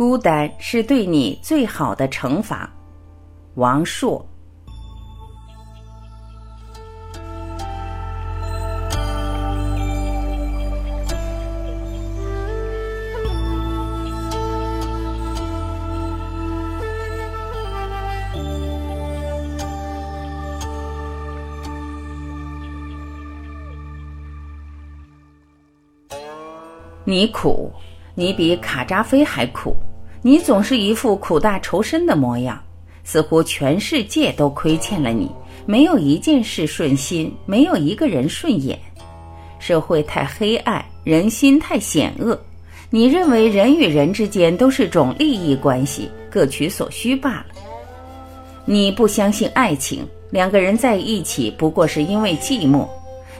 [0.00, 2.72] 孤单是对你最好的惩罚。
[3.56, 4.26] 王朔。
[27.04, 27.70] 你苦，
[28.14, 29.76] 你比卡扎菲还苦。
[30.22, 32.62] 你总是一副苦大仇深的模样，
[33.04, 35.30] 似乎全世界都亏欠了你，
[35.64, 38.78] 没有一件事顺心，没有一个人顺眼。
[39.58, 42.38] 社会太黑暗，人心太险恶。
[42.90, 47.46] 你认为人与人之间都是种利益关系，各取所需罢了。
[48.66, 52.86] 你不相信爱情，两个人在一起不过是因为寂寞。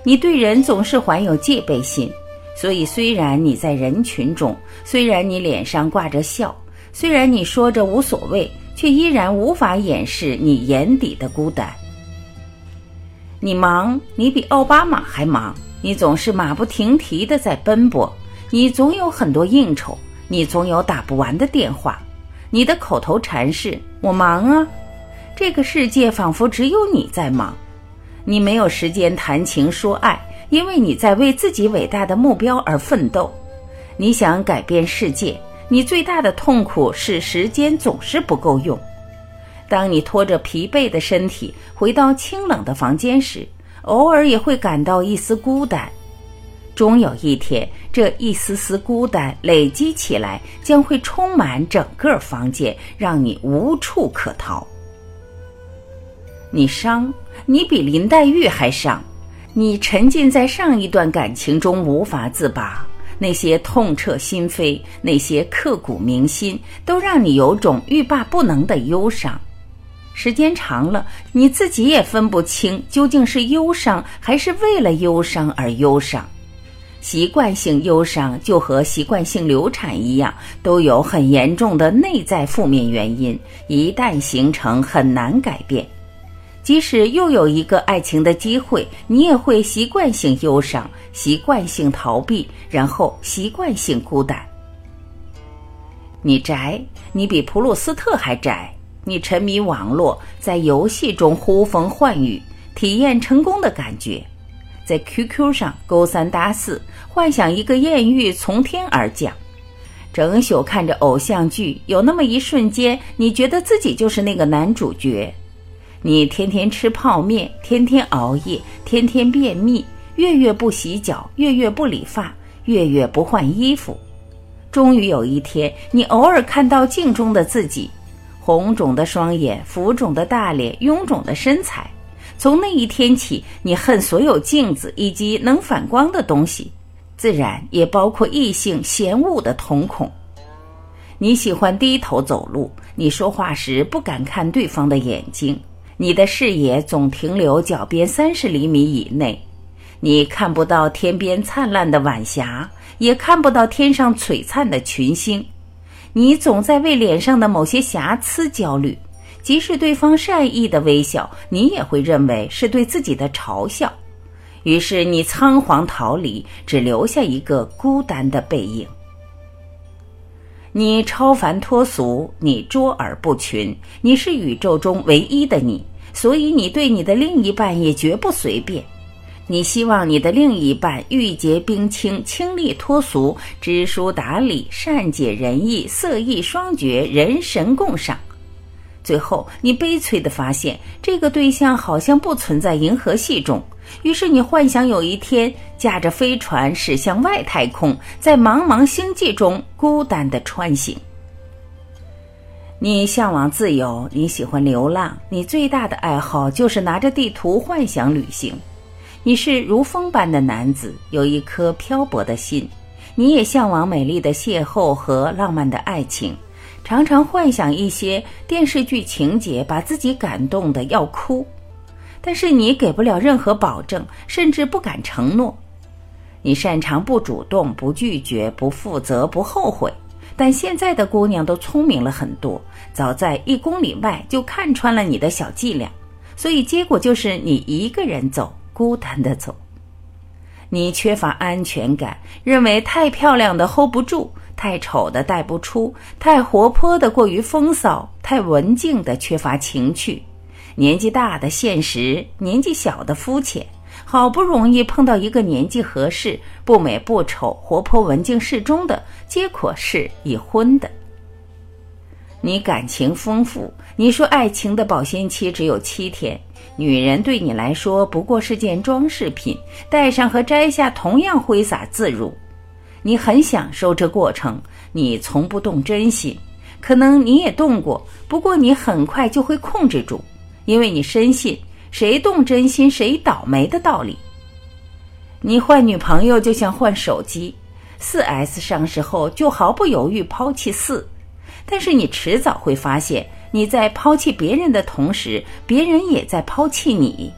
[0.03, 2.11] 你对人总是怀有戒备心，
[2.57, 6.57] 所以虽然你在人群中，虽然你脸上挂着笑。
[6.93, 11.73] 虽然你说着无所谓，却依然无法掩饰你眼底的孤单。
[13.41, 18.13] 你忙，你比奥巴马还忙，你总是马不停蹄的在奔波，
[18.51, 19.97] 你总有很多应酬，
[20.29, 22.01] 你总有打不完的电话，
[22.51, 24.67] 你的口头禅是“我忙啊”。
[25.37, 27.57] 这个世界仿佛只有你在忙，
[28.27, 33.33] 你没有时间谈情说爱，因为你在为自己伟大的目标而奋斗，
[33.97, 35.41] 你想改变世界。
[35.73, 38.79] 你最大的痛苦是时间总是不够用。
[39.69, 43.47] 当你拖着疲惫的身体回到清冷的房间时，
[43.83, 45.89] 偶尔也会感到一丝孤单。
[46.75, 54.67] 终有一天，这一丝丝孤单累积起来，将会充满整个房间，让你无处可逃。
[56.51, 57.15] 你伤，
[57.47, 59.01] 你比林黛玉还伤。
[59.53, 62.85] 你沉浸在上一段感情中无法自拔。
[63.21, 69.41] 那些痛彻心扉，那些刻骨铭心，都让你有种欲罢不能的忧伤。
[70.15, 76.27] 时间长了，你自己也分不清究竟是忧伤还是为了忧伤而忧伤。
[77.01, 83.39] 习惯性忧伤就和习惯性流产一样，都有很严重的内在负面原因，
[83.69, 85.87] 一旦形成很难改变。
[86.63, 94.39] 即使又有一个爱情的机会，你也会习惯性忧伤，习惯性逃避，然后习惯性孤单。
[96.23, 96.81] 你宅，
[97.13, 98.73] 你比普鲁斯特还宅。
[99.03, 102.41] 你沉迷网络，在游戏中呼风唤雨，
[102.75, 104.23] 体验成功的感觉，
[104.85, 109.33] 在 QQ 上勾三搭四，幻想一个艳遇从天而降，
[110.13, 115.35] 整宿看着偶像剧，有那么一瞬间，你觉得自己就是那个男主角。
[116.03, 119.85] 你天天吃泡面，天天熬夜，天天便秘，
[120.17, 122.35] 月月不洗脚，月月不理发，
[122.65, 123.95] 月月不换衣服。
[124.73, 127.91] 终于有一天，你偶尔看到镜中的自己，
[128.41, 131.91] 红肿的双眼，浮肿的大脸，臃肿的身材。
[132.39, 136.73] 从那一天起，你恨所有镜子以及能反光的东西，
[137.19, 140.11] 自然也包括异性嫌恶的瞳孔。
[141.19, 145.61] 你喜欢低头走路，你说话时不敢看对方的眼睛。
[146.03, 149.39] 你的视野总停留脚边三十厘米以内，
[150.01, 152.67] 你看不到天边灿烂的晚霞，
[152.97, 155.45] 也看不到天上璀璨的群星。
[156.15, 158.97] 你总在为脸上的某些瑕疵焦虑，
[159.43, 163.93] 即使对方善意的微笑，你也会认为是对自己的嘲笑。
[164.63, 168.89] 于是你仓皇逃离，只留下一个孤单的背影。
[170.73, 175.85] 你超凡脱俗，你卓尔不群，你是宇宙中唯一的你。
[176.13, 178.85] 所以，你对你的另一半也绝不随便。
[179.47, 188.17] 你希望你的另一半玉洁冰清、清丽脱俗、知书达理、善解人意、色艺双绝、人神共赏。
[189.03, 193.61] 最后，你悲催地发现，这个对象好像不存在银河系中。
[194.03, 200.97] 于是，你幻想有一天驾着飞船驶向外太空，在茫茫星际中孤单地穿行。
[202.83, 208.59] 你向往自由，你喜欢流浪，你最大的爱好就是拿着地图幻想旅行。
[209.23, 212.67] 你是如风般的男子，有一颗漂泊的心。
[213.15, 216.35] 你也向往美丽的邂逅和浪漫的爱情，
[216.83, 221.47] 常常幻想一些电视剧情节，把自己感动的要哭。
[222.23, 225.55] 但是你给不了任何保证，甚至不敢承诺。
[226.41, 229.93] 你擅长不主动、不拒绝、不负责、不后悔。
[230.41, 232.59] 但现在的姑娘都聪明了很多，
[232.95, 235.87] 早在一公里外就看穿了你的小伎俩，
[236.35, 239.55] 所以结果就是你一个人走，孤单的走。
[240.71, 250.23] 你缺乏安全感，认为太漂亮的 hold 不住，太丑的带不出，太活泼的过于风骚，太文静的缺乏情趣。
[250.75, 253.67] 年纪大的现实，年纪小的肤浅。
[254.11, 260.91] 好不容易碰到一个年纪合适、不美不丑、活泼文静适中的，结果是已婚的。
[262.41, 266.37] 你感情丰富，你说爱情的保鲜期只有七天，
[266.75, 269.57] 女人对你来说不过是件装饰品，
[269.89, 272.35] 戴上和摘下同样挥洒自如。
[273.03, 274.61] 你很享受这过程，
[274.91, 276.37] 你从不动真心，
[276.81, 280.21] 可能你也动过，不过你很快就会控制住，
[280.65, 281.57] 因为你深信。
[281.91, 284.17] 谁动真心谁倒霉的道理。
[285.41, 287.55] 你换女朋友就像换手机，
[287.99, 291.09] 四 S 上市后就毫不犹豫抛弃四，
[291.65, 297.33] 但是你迟早会发现，你在抛弃别人的同时，别人也在抛弃你。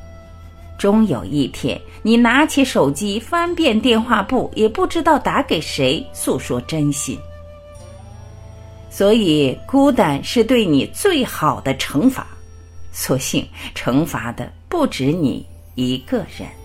[0.78, 7.16] 终有一天，你拿起手机翻遍电话簿，也不知道打给谁诉说真心。
[8.90, 12.26] 所以，孤单是对你最好的惩罚。
[12.92, 15.44] 所幸，惩罚的不止你
[15.74, 16.61] 一个人。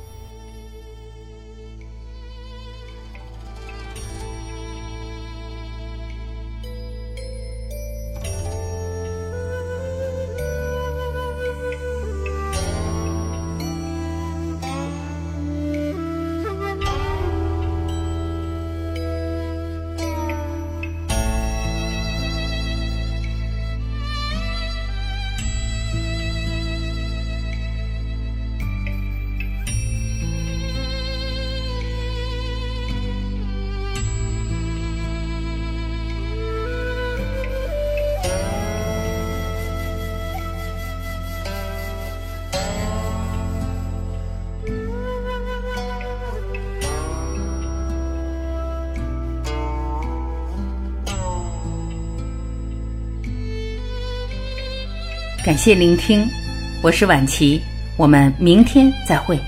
[55.48, 56.28] 感谢聆听，
[56.82, 57.62] 我是晚琪，
[57.96, 59.40] 我们明天再会。